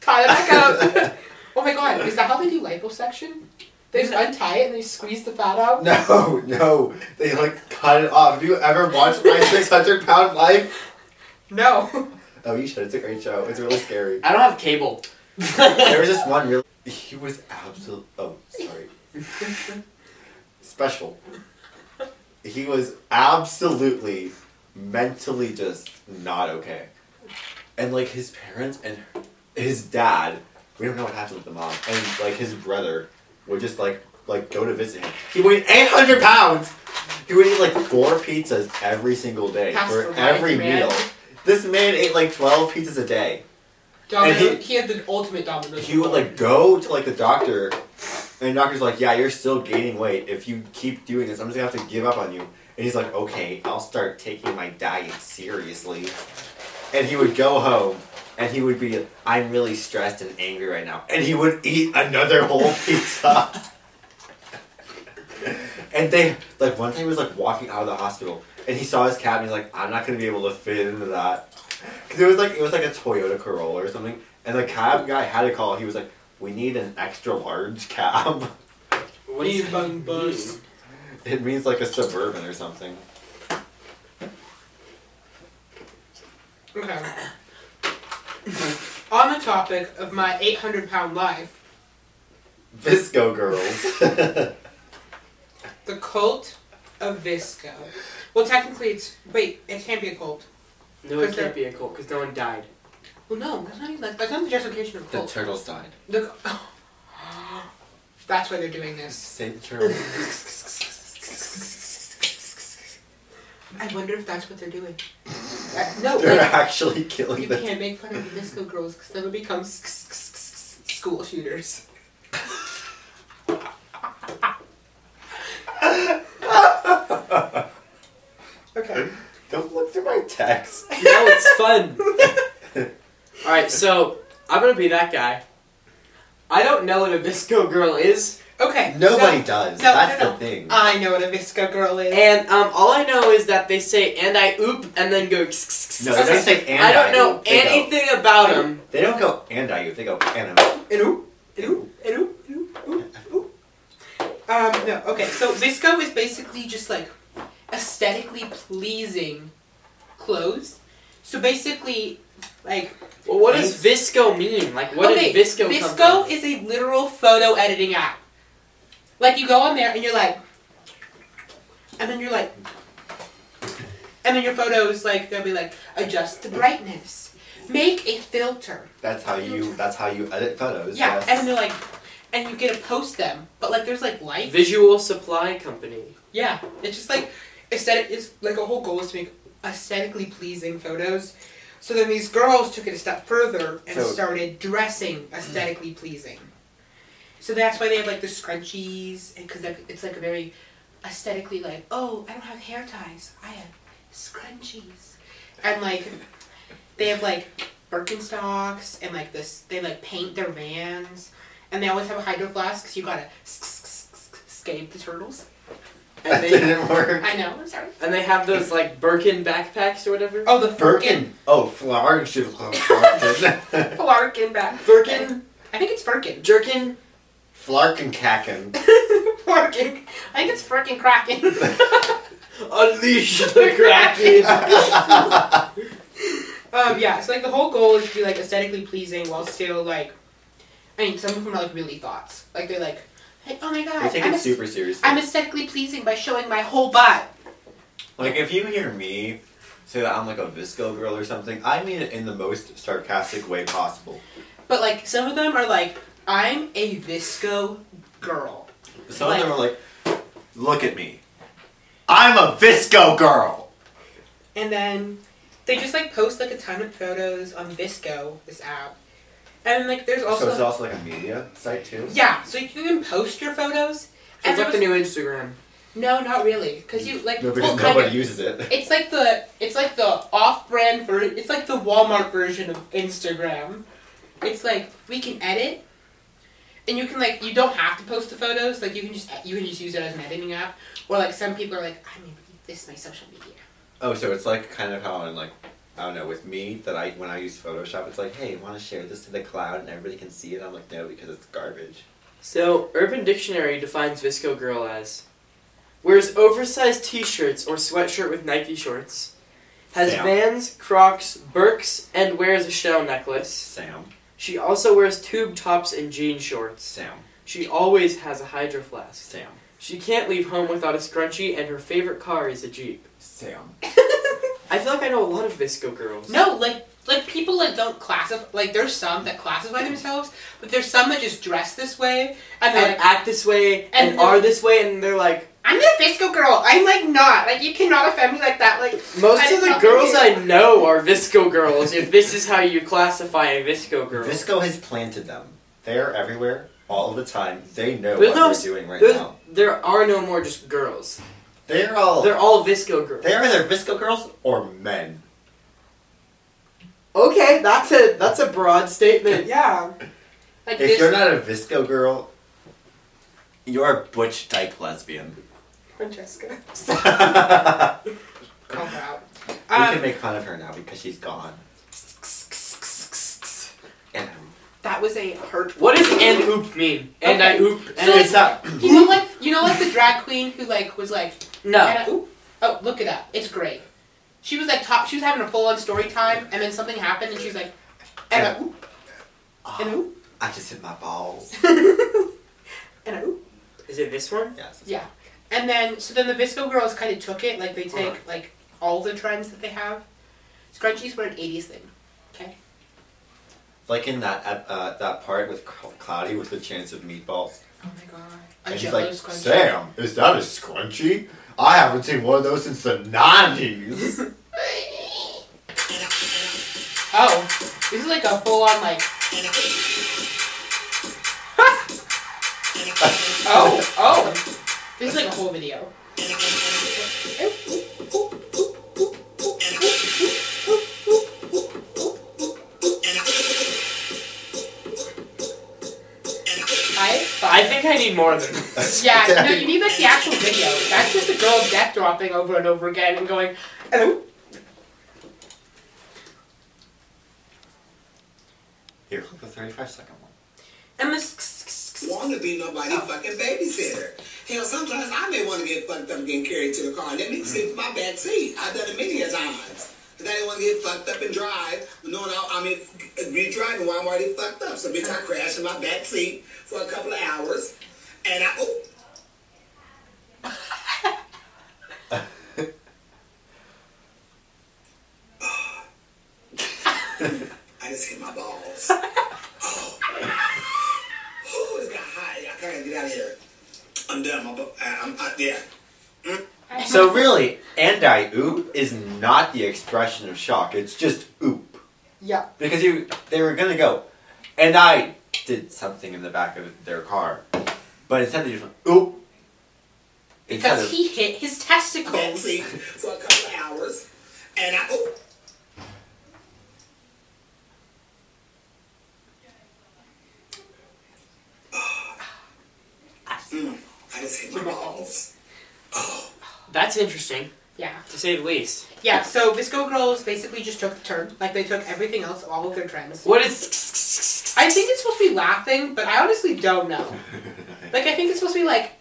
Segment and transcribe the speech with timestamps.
[0.00, 1.16] Tie it back up.
[1.56, 3.42] oh my god, is that how they do liposuction?
[3.96, 5.82] They just untie it and they squeeze the fat out?
[5.82, 6.94] No, no.
[7.16, 8.34] They like cut it off.
[8.34, 10.92] Have you ever watched My 600 Pound Life?
[11.50, 12.10] No.
[12.44, 12.82] Oh, you should.
[12.82, 13.46] It's a great show.
[13.46, 14.22] It's really scary.
[14.22, 15.02] I don't have cable.
[15.38, 16.62] There was this one really.
[16.84, 18.04] He was absolute.
[18.18, 18.90] Oh, sorry.
[20.60, 21.18] Special.
[22.44, 24.32] He was absolutely
[24.74, 26.88] mentally just not okay.
[27.78, 28.98] And like his parents and
[29.56, 30.40] his dad,
[30.78, 33.08] we don't know what happened with the mom, and like his brother
[33.46, 35.12] would just like like go to visit him.
[35.32, 36.72] He weighed 800 pounds.
[37.28, 40.80] He would eat like four pizzas every single day That's for the every man.
[40.88, 40.92] meal.
[41.44, 43.42] This man ate like 12 pizzas a day.
[44.08, 45.78] Domino, And he, had the ultimate domino.
[45.78, 47.70] He would like go to like the doctor,
[48.40, 50.28] and the doctor's like, "Yeah, you're still gaining weight.
[50.28, 52.84] If you keep doing this, I'm just gonna have to give up on you." And
[52.84, 56.06] he's like, "Okay, I'll start taking my diet seriously."
[56.94, 57.96] And he would go home,
[58.38, 61.92] and he would be, "I'm really stressed and angry right now," and he would eat
[61.94, 63.50] another whole pizza.
[65.94, 68.84] and they like one time he was like walking out of the hospital, and he
[68.84, 71.52] saw his cab, and he's like, "I'm not gonna be able to fit into that."
[72.08, 75.06] Because it was like it was like a Toyota Corolla or something, and the cab
[75.06, 75.76] guy had to call.
[75.76, 78.42] He was like, "We need an extra large cab."
[79.26, 80.00] What that Bung mean?
[80.02, 80.58] bus.
[81.24, 82.96] It means like a suburban or something.
[86.74, 86.98] Okay.
[89.10, 91.52] On the topic of my 800 pound life,
[92.78, 93.82] Visco girls.
[95.84, 96.56] the cult
[97.00, 97.72] of Visco.
[98.34, 99.62] Well, technically, it's wait.
[99.66, 100.44] It can't be a cult.
[101.02, 102.64] No, it can't be a cult because no one died.
[103.28, 105.30] Well, no, that's not even like that's not the justification of a the cult.
[105.30, 105.88] turtles died.
[106.08, 106.68] The, oh.
[108.26, 109.16] that's why they're doing this.
[109.16, 109.92] Save the turtles.
[113.80, 114.94] I wonder if that's what they're doing.
[115.76, 117.62] Uh, no, They're like, actually killing you them.
[117.62, 120.94] can't make fun of the disco girls because then they'll become s- s- s- s-
[120.96, 121.86] school shooters.
[128.76, 129.08] Okay.
[129.50, 130.86] Don't look through my text.
[131.02, 131.96] No, it's fun.
[133.44, 134.18] All right, so
[134.48, 135.42] I'm gonna be that guy.
[136.50, 138.94] I don't know what a visco girl is, Okay.
[138.98, 139.78] Nobody so- does.
[139.82, 140.32] no, That's no, no.
[140.32, 140.66] the thing.
[140.70, 142.12] I know what a visco girl is.
[142.14, 145.44] and um, all I know is that they say "and I oop" and then go.
[145.44, 148.80] no, they don't say and I don't know They go- anything about them.
[148.90, 149.92] They don't go and I you.
[149.92, 150.80] They go and I.
[150.90, 153.50] Ew, ew, ew, ew, ew, ew.
[154.48, 157.10] Um, no, okay, so visco is basically just like
[157.72, 159.50] aesthetically pleasing
[160.18, 160.78] clothes.
[161.22, 162.20] So basically,
[162.64, 162.96] like,
[163.26, 164.74] Well, what does visco mean?
[164.74, 166.30] Like, what okay, did visco, Visco come from?
[166.32, 168.18] is a literal photo editing app.
[169.18, 170.38] Like, you go on there and you're like,
[171.98, 172.52] and then you're like,
[174.24, 177.34] and then your photos, like, they'll be like, adjust the brightness,
[177.68, 178.88] make a filter.
[179.00, 179.74] That's how you.
[179.74, 180.98] That's how you edit photos.
[180.98, 181.28] Yeah, yes.
[181.28, 181.72] and they're like,
[182.32, 184.50] and you get to post them, but like there's like life.
[184.52, 186.02] Visual Supply Company.
[186.32, 187.30] Yeah, it's just like
[187.72, 188.08] aesthetic.
[188.10, 189.32] It's like a whole goal is to make
[189.64, 191.34] aesthetically pleasing photos.
[191.80, 196.40] So then these girls took it a step further and So- started dressing aesthetically pleasing.
[197.46, 200.52] So that's why they have like the scrunchies, and because it's like a very
[201.04, 203.68] aesthetically like, oh, I don't have hair ties, I have
[204.12, 205.14] scrunchies,
[205.62, 206.10] and like
[206.96, 207.46] they have like
[207.92, 209.60] Birkenstocks and like this.
[209.60, 211.30] They like paint their vans,
[211.70, 215.46] and they always have a hydro flask because you gotta scave the turtles.
[216.24, 217.22] that they, didn't work.
[217.22, 217.54] I know.
[217.60, 217.86] I'm sorry.
[218.02, 220.42] and they have those like Birkin backpacks or whatever.
[220.48, 221.32] Oh, the Birkin.
[221.46, 222.50] Oh, Flarkin.
[222.50, 223.60] Flarkin.
[223.96, 224.84] Flarkin back.
[224.84, 226.42] Birkin, I think it's Birkin.
[226.42, 226.96] Jerkin.
[227.56, 228.72] Flarkin Kacken.
[229.44, 230.02] Flarkin.
[230.34, 231.44] I think it's Firkin Kraken.
[232.72, 234.46] Unleash the Kraken.
[236.72, 239.82] um, yeah, so like the whole goal is to be like aesthetically pleasing while still
[239.82, 240.12] like,
[240.98, 242.46] I mean, some of them are like really thoughts.
[242.54, 243.02] Like they're like,
[243.44, 245.02] hey, oh my god, They take I'm, it aes- super seriously.
[245.08, 247.28] I'm aesthetically pleasing by showing my whole butt.
[248.18, 249.40] Like if you hear me
[249.86, 252.78] say that I'm like a visco girl or something, I mean it in the most
[252.78, 254.20] sarcastic way possible.
[254.68, 255.96] But like some of them are like,
[256.26, 257.78] I'm a visco
[258.20, 258.68] girl.
[259.08, 259.78] Some of them are like,
[260.54, 261.20] look at me.
[262.08, 263.70] I'm a visco girl.
[264.54, 265.18] And then
[265.66, 268.96] they just like post like a ton of photos on Visco, this app.
[269.64, 272.08] And like there's also so it's also like a media site too.
[272.12, 274.02] Yeah, so you can post your photos.
[274.02, 274.08] So
[274.44, 275.52] And it's there like the new Instagram.
[275.94, 278.14] no, not really, because you like No, well, because kind nobody of.
[278.14, 278.68] uses it.
[278.72, 281.36] It's like the it's like the off-brand version.
[281.36, 283.82] It's like the Walmart version of Instagram.
[284.42, 285.84] It's like we can edit,
[286.88, 288.82] and you can like you don't have to post the photos.
[288.82, 290.78] Like you can just you can just use it as an editing app.
[291.08, 292.34] Or like some people are like, I mean,
[292.66, 293.54] this is my social media.
[294.00, 295.50] Oh, so it's like kind of how in like
[295.98, 298.78] I don't know with me that I when I use Photoshop, it's like, hey, want
[298.78, 300.62] to share this to the cloud and everybody can see it.
[300.62, 302.04] I'm like, no, because it's garbage.
[302.40, 305.24] So, Urban Dictionary defines Visco Girl as
[306.02, 309.34] wears oversized t-shirts or sweatshirt with Nike shorts,
[309.94, 310.24] has Sam.
[310.24, 313.50] Vans, Crocs, Birks, and wears a shell necklace.
[313.50, 314.04] Sam,
[314.36, 316.82] She also wears tube tops and jean shorts.
[316.84, 317.12] Sam,
[317.44, 319.22] She always has a hydro flask.
[319.22, 323.06] Sam, She can't leave home without a scrunchie, and her favorite car is a Jeep.
[323.18, 323.74] Sam.
[324.68, 326.28] I feel like I know a lot of Visco girls.
[326.28, 328.44] No, like like people that don't classify.
[328.52, 332.74] Like there's some that classify themselves, but there's some that just dress this way and
[332.76, 336.02] and like, act this way and, And- are this way, and they're like "I'm a
[336.02, 337.46] Visco girl." I'm like not.
[337.46, 338.80] Like you cannot offend me like that.
[338.80, 340.14] Like most I of the girls.
[340.14, 341.92] I know are Visco girls.
[341.92, 345.46] If this is how you classify a Visco girl, Visco has planted them.
[345.84, 347.62] They are everywhere, all the time.
[347.74, 349.36] They know There's what no- they're doing right there, now.
[349.50, 351.20] there are no more just girls.
[351.66, 352.22] They're all.
[352.22, 353.24] They're all Visco girls.
[353.24, 355.22] They're either Visco girls or men.
[357.14, 359.46] Okay, that's a that's a broad statement.
[359.46, 359.90] yeah.
[360.66, 362.30] Like If this you're not a Visco girl,
[363.64, 365.36] you're a butch dyke lesbian.
[365.96, 366.48] Francesca.
[368.04, 368.12] we
[368.68, 369.22] Call her out.
[369.68, 371.54] can Um, make fun of her now because she's gone.
[374.14, 374.28] And
[374.82, 375.82] that was a hurtful.
[375.82, 377.14] What does and oop mean?
[377.22, 377.62] And I Okay.
[377.64, 377.80] oop.
[377.86, 378.64] So And it's not.
[378.80, 381.34] You know, like you know, like the drag queen who like was like,
[381.64, 381.86] no.
[381.86, 382.28] and I, ooh,
[382.62, 383.28] oh, look it up.
[383.32, 383.80] It's great.
[384.42, 385.08] She was like top.
[385.08, 387.72] She was having a full on story time, and then something happened, and she's like,
[388.30, 388.74] and I, ooh,
[389.80, 391.52] and I, ooh, I just hit my balls.
[391.64, 393.40] and I, ooh.
[393.88, 394.54] Is it this one?
[394.56, 394.82] Yes.
[394.86, 395.04] Yeah.
[395.50, 397.58] And then, so then the Visco girls kind of took it.
[397.58, 398.50] Like they take like
[398.80, 400.02] all the trends that they have.
[400.74, 401.82] Scrunchies were an '80s thing.
[402.34, 402.56] Okay.
[403.88, 407.60] Like in that ep- uh, that part with Cl- Cloudy with the chance of meatballs.
[407.84, 408.20] Oh my god.
[408.66, 409.32] A And she's Jello like, scrunchie.
[409.32, 411.28] Sam, is that a scrunchie?
[411.58, 414.32] I haven't seen one of those since the 90s.
[417.18, 417.40] Oh,
[417.90, 419.00] this is like a full on like.
[423.48, 424.55] oh, oh.
[424.98, 425.92] This is like a whole video.
[436.98, 439.04] I, I think I need more than this.
[439.04, 440.66] Yeah, no, you need like the actual video.
[440.88, 443.54] That's just a girl death dropping over and over again and going,
[443.92, 444.22] hello.
[449.10, 450.30] Here, click the 35 second one.
[450.98, 452.08] And this.
[452.10, 454.12] want to be nobody fucking babysitter.
[454.48, 457.16] Hell, sometimes I may want to get fucked up and get carried to the car.
[457.16, 458.54] Let me sit in my back seat.
[458.60, 459.92] I've done it many a times.
[460.20, 462.78] I didn't want to get fucked up and drive, knowing I, I mean,
[463.34, 464.78] be driving while I'm already fucked up.
[464.78, 465.26] So bitch, I uh-huh.
[465.26, 467.76] crashed in my back seat for a couple of hours,
[468.24, 468.82] and I oh.
[477.82, 478.90] I just hit my balls.
[478.90, 479.98] Oh,
[481.48, 482.36] oh, it got hot.
[482.38, 483.36] I gotta get out of here.
[484.08, 484.44] I'm done.
[484.44, 485.58] My, bu- uh, I'm out there.
[486.86, 490.74] So really, and I oop is not the expression of shock.
[490.74, 491.78] It's just oop.
[492.20, 492.46] Yeah.
[492.58, 494.04] Because you, they were gonna go,
[494.56, 497.42] and I did something in the back of their car,
[498.08, 499.14] but instead they just went oop.
[500.46, 502.42] Because of, he hit his testicles.
[502.60, 504.08] for a couple of hours,
[504.56, 505.18] and I oop.
[513.48, 513.78] Mm,
[514.12, 515.36] I just hit my balls.
[515.98, 516.25] Oh,
[516.76, 517.94] That's interesting, Yeah.
[518.10, 518.86] to say the least.
[519.02, 521.34] Yeah, so Visco Girls basically just took the turn.
[521.40, 523.24] Like, they took everything else, all of their trends.
[523.24, 524.54] What is?
[524.58, 527.06] I think it's supposed to be laughing, but I honestly don't know.
[527.92, 528.92] Like, I think it's supposed to be like.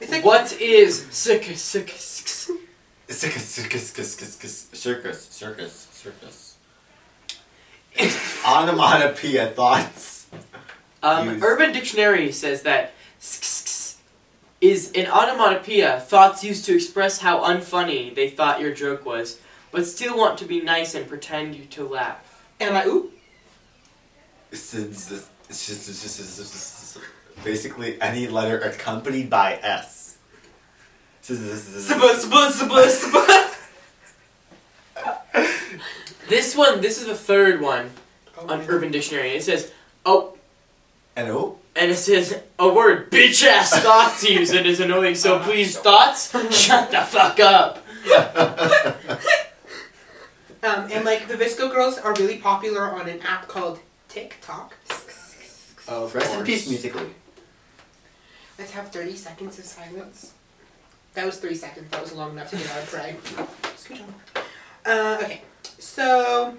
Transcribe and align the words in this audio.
It's 0.00 0.12
like. 0.12 0.24
What 0.24 0.52
is 0.60 1.06
circus? 1.10 1.62
Circus. 1.62 2.04
circus, 3.08 3.44
circus, 3.44 3.90
circus, 3.90 4.68
circus, 4.72 5.28
circus, 5.30 5.88
circus. 5.92 6.56
Onomatopoeia 8.46 9.48
thoughts. 9.50 10.09
Um, 11.02 11.34
Use. 11.34 11.42
Urban 11.42 11.72
Dictionary 11.72 12.32
says 12.32 12.62
that 12.62 12.92
is 14.60 14.92
an 14.92 15.06
onomatopoeia 15.06 16.00
thoughts 16.00 16.44
used 16.44 16.64
to 16.66 16.74
express 16.74 17.20
how 17.20 17.42
unfunny 17.44 18.14
they 18.14 18.28
thought 18.28 18.60
your 18.60 18.74
joke 18.74 19.06
was, 19.06 19.40
but 19.72 19.86
still 19.86 20.16
want 20.16 20.38
to 20.38 20.44
be 20.44 20.60
nice 20.60 20.94
and 20.94 21.08
pretend 21.08 21.54
you 21.54 21.64
to 21.66 21.86
laugh. 21.86 22.44
And 22.60 22.74
it's 25.48 25.66
just 25.66 26.98
basically 27.42 28.00
any 28.02 28.28
letter 28.28 28.58
accompanied 28.58 29.30
by 29.30 29.58
S. 29.62 30.18
This 36.28 36.54
one, 36.54 36.80
this 36.80 37.00
is 37.00 37.06
the 37.06 37.14
third 37.14 37.60
one 37.60 37.90
on 38.38 38.60
Urban 38.68 38.92
Dictionary. 38.92 39.30
It 39.30 39.42
says, 39.42 39.72
oh, 40.04 40.36
And 41.20 41.28
oh, 41.28 41.58
and 41.76 41.90
it 41.90 41.96
says 41.96 42.40
a 42.58 42.72
word, 42.72 43.10
bitch 43.10 43.46
ass 43.46 43.78
thoughts 43.78 44.24
use 44.24 44.52
it 44.52 44.64
is 44.64 44.80
annoying, 44.80 45.14
so 45.14 45.38
please, 45.38 45.76
thoughts, 45.76 46.30
shut 46.50 46.90
the 46.90 47.02
fuck 47.02 47.38
up. 47.40 47.84
Um, 50.62 50.90
and 50.92 51.06
like, 51.06 51.26
the 51.26 51.36
Visco 51.36 51.72
Girls 51.72 51.96
are 51.96 52.12
really 52.18 52.36
popular 52.36 52.82
on 52.82 53.08
an 53.08 53.18
app 53.22 53.48
called 53.48 53.80
TikTok. 54.10 54.74
Oh, 55.88 56.06
rest 56.08 56.34
in 56.34 56.44
peace 56.44 56.68
Musical.ly. 56.68 57.08
Let's 58.58 58.72
have 58.72 58.90
30 58.90 59.16
seconds 59.16 59.58
of 59.58 59.64
silence. 59.64 60.34
That 61.14 61.24
was 61.24 61.38
three 61.38 61.54
seconds. 61.54 61.90
That 61.90 62.02
was 62.02 62.12
long 62.12 62.32
enough 62.32 62.50
to 62.50 62.56
get 62.56 62.70
out 62.72 62.82
of 62.82 62.90
prey. 62.90 63.16
Scoot 63.76 64.02
on. 64.02 64.42
Uh, 64.84 65.18
okay. 65.22 65.40
So, 65.78 66.58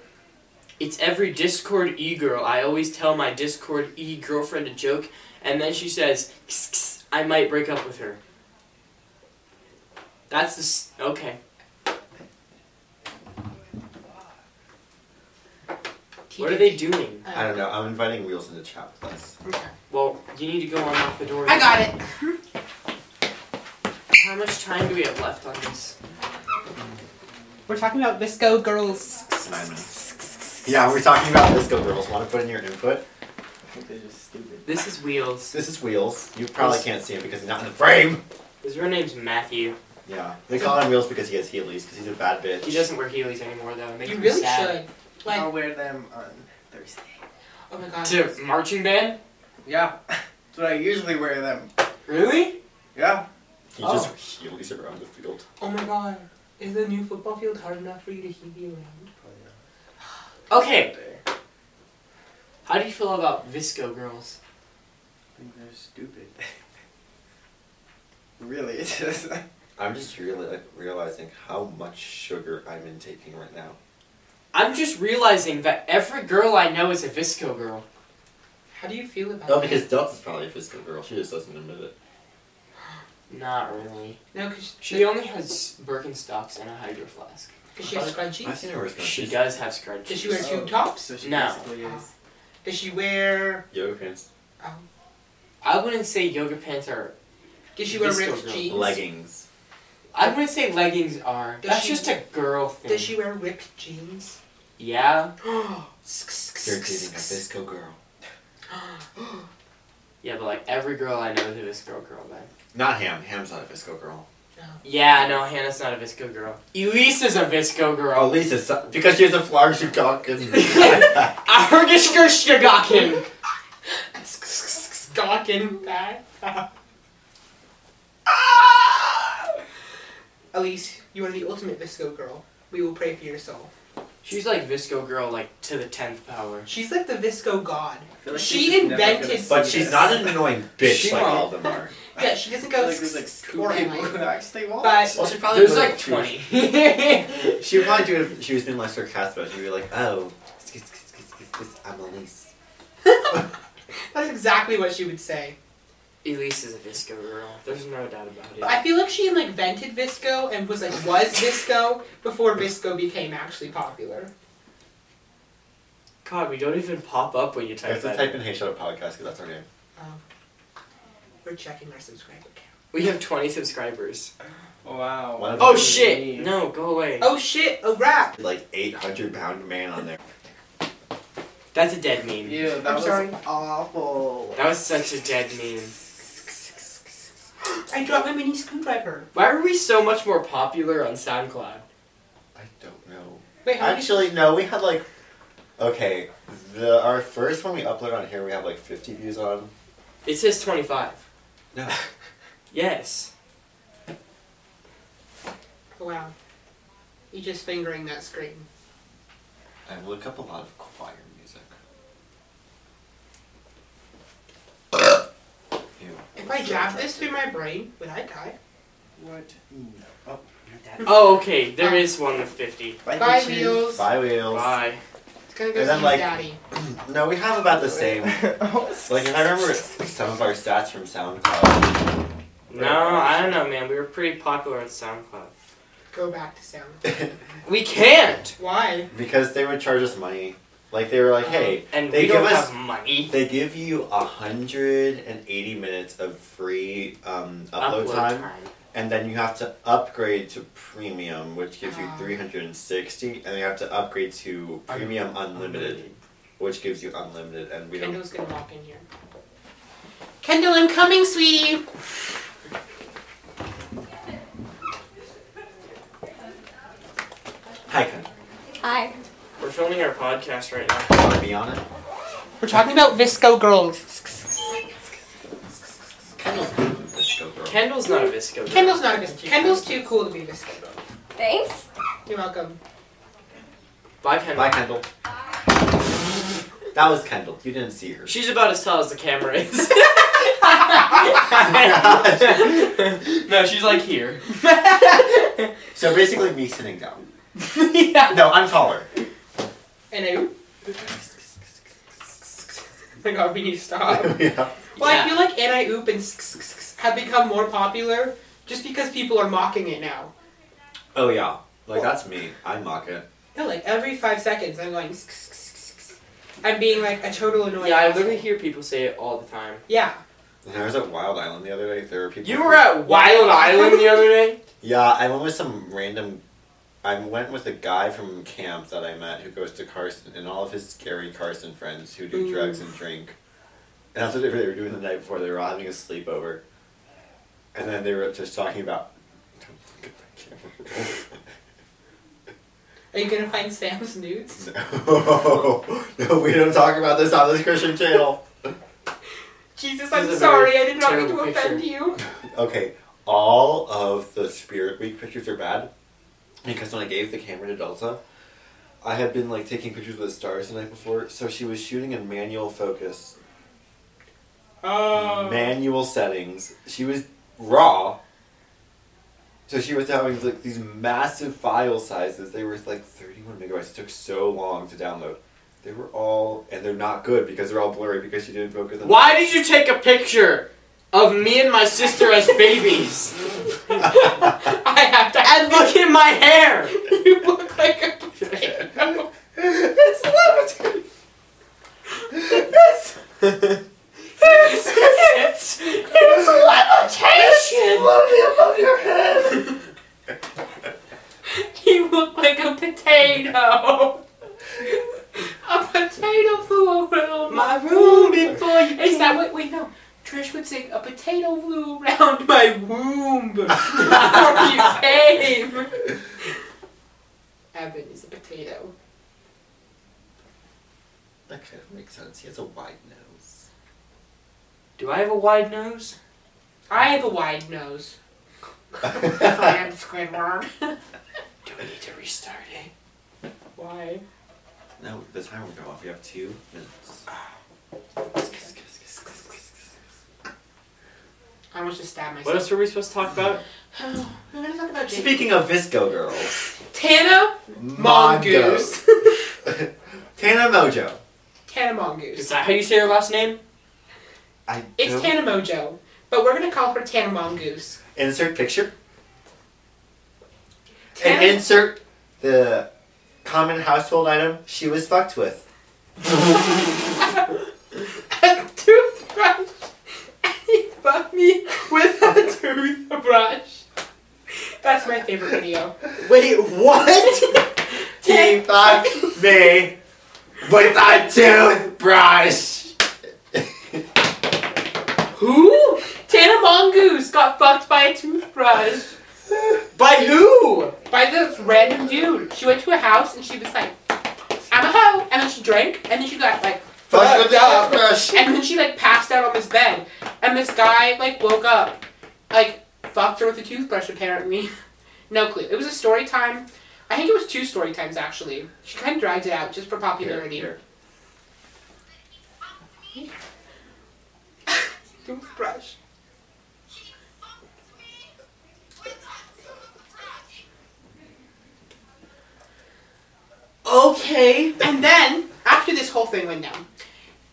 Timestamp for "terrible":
351.34-351.52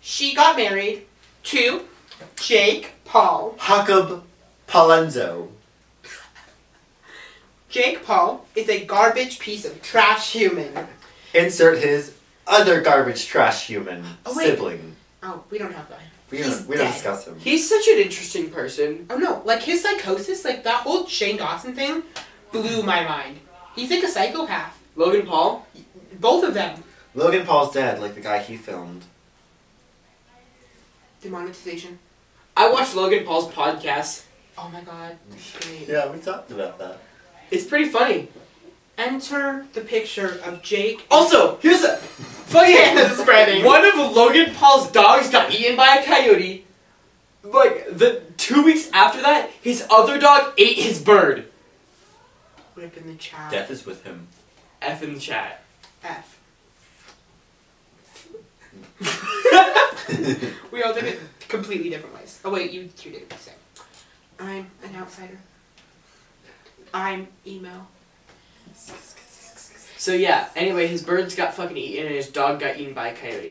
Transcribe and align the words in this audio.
she 0.01 0.35
got 0.35 0.57
married 0.57 1.07
to 1.45 1.85
Jake 2.37 2.93
Paul. 3.05 3.57
Jacob 3.67 4.25
Palenzo. 4.67 5.49
Jake 7.69 8.05
Paul 8.05 8.47
is 8.55 8.69
a 8.69 8.85
garbage 8.85 9.39
piece 9.39 9.65
of 9.65 9.83
trash 9.83 10.33
human. 10.33 10.73
Insert 11.35 11.79
his 11.79 12.15
other 12.47 12.81
garbage 12.81 13.27
trash 13.27 13.67
human 13.67 14.05
Oh, 14.25 14.35
wait. 14.37 14.47
sibling. 14.47 14.97
Oh, 15.23 15.45
we 15.51 15.59
don't 15.59 15.73
have 15.75 15.89
that. 15.91 16.01
We 16.31 16.39
He's 16.39 16.47
don't, 16.59 16.69
we 16.69 16.77
don't 16.77 16.93
discuss 16.93 17.27
him. 17.27 17.39
He's 17.39 17.69
such 17.69 17.87
an 17.89 17.99
interesting 17.99 18.51
person. 18.51 19.07
Oh 19.11 19.17
no, 19.17 19.43
like 19.45 19.63
his 19.63 19.83
psychosis, 19.83 20.45
like 20.45 20.65
that 20.65 20.83
whole 20.83 21.07
Shane 21.07 21.37
Dawson 21.39 21.75
thing, 21.75 22.03
blew 22.53 22.83
my 22.83 23.05
mind. 23.05 23.41
He's 23.75 23.91
like 23.91 24.03
a 24.03 24.09
psychopath. 24.09 24.79
Logan 24.97 25.27
Paul? 25.27 25.67
Both 26.21 26.45
of 26.45 26.55
them. 26.55 26.83
Logan 27.15 27.47
Paul's 27.47 27.73
dead, 27.75 28.01
like 28.01 28.15
the 28.15 28.21
guy 28.21 28.39
he 28.41 28.57
filmed. 28.57 29.05
Demonetization. 31.23 31.99
I 32.59 32.69
watched 32.69 32.97
Logan 32.97 33.25
Paul's 33.25 33.49
podcast. 33.53 34.25
Oh 34.59 34.69
my 34.69 34.81
god. 34.81 35.17
Great. 35.61 35.87
Yeah, 35.87 36.11
we 36.11 36.19
talked 36.19 36.51
about 36.51 36.77
that. 36.81 36.99
It's 37.53 37.65
pretty 37.65 37.89
funny. 37.89 38.27
Enter 38.99 39.65
the 39.75 39.83
picture 39.83 40.41
of 40.45 40.61
Jake. 40.61 41.07
Also, 41.09 41.59
here's 41.59 41.85
a 41.85 42.01
Tana 42.51 43.11
spreading. 43.15 43.65
One 43.65 43.85
of 43.85 43.95
Logan 43.95 44.53
Paul's 44.57 44.91
dogs 44.91 45.31
got 45.31 45.55
eaten 45.55 45.77
by 45.77 45.99
a 45.99 46.05
coyote. 46.05 46.65
Like 47.45 47.97
the 47.97 48.23
two 48.37 48.65
weeks 48.65 48.91
after 48.93 49.23
that, 49.23 49.51
his 49.63 49.87
other 49.89 50.19
dog 50.19 50.53
ate 50.59 50.79
his 50.79 51.01
bird. 51.01 51.45
Rip 52.75 52.97
in 52.97 53.07
the 53.07 53.15
chat. 53.15 53.53
Death 53.53 53.71
is 53.71 53.87
with 53.87 54.03
him. 54.03 54.27
F 54.83 55.05
in 55.05 55.15
the 55.15 55.21
chat. 55.21 55.63
F. 56.03 56.35
we 60.73 60.83
all 60.83 60.93
did 60.93 61.05
it 61.05 61.21
completely 61.49 61.91
different 61.91 62.15
ways. 62.15 62.41
Oh 62.45 62.51
wait, 62.51 62.71
you 62.71 62.89
two 62.97 63.11
did 63.11 63.23
it 63.23 63.31
the 63.31 63.37
same. 63.37 63.55
I'm 64.39 64.71
an 64.85 64.97
outsider. 64.97 65.39
I'm 66.95 67.29
emo. 67.47 67.87
So 69.97 70.13
yeah. 70.13 70.49
Anyway, 70.55 70.87
his 70.87 71.03
birds 71.03 71.35
got 71.35 71.55
fucking 71.55 71.77
eaten 71.77 72.07
and 72.07 72.15
his 72.15 72.29
dog 72.29 72.61
got 72.61 72.79
eaten 72.79 72.95
by 72.95 73.09
a 73.09 73.17
coyote. 73.17 73.47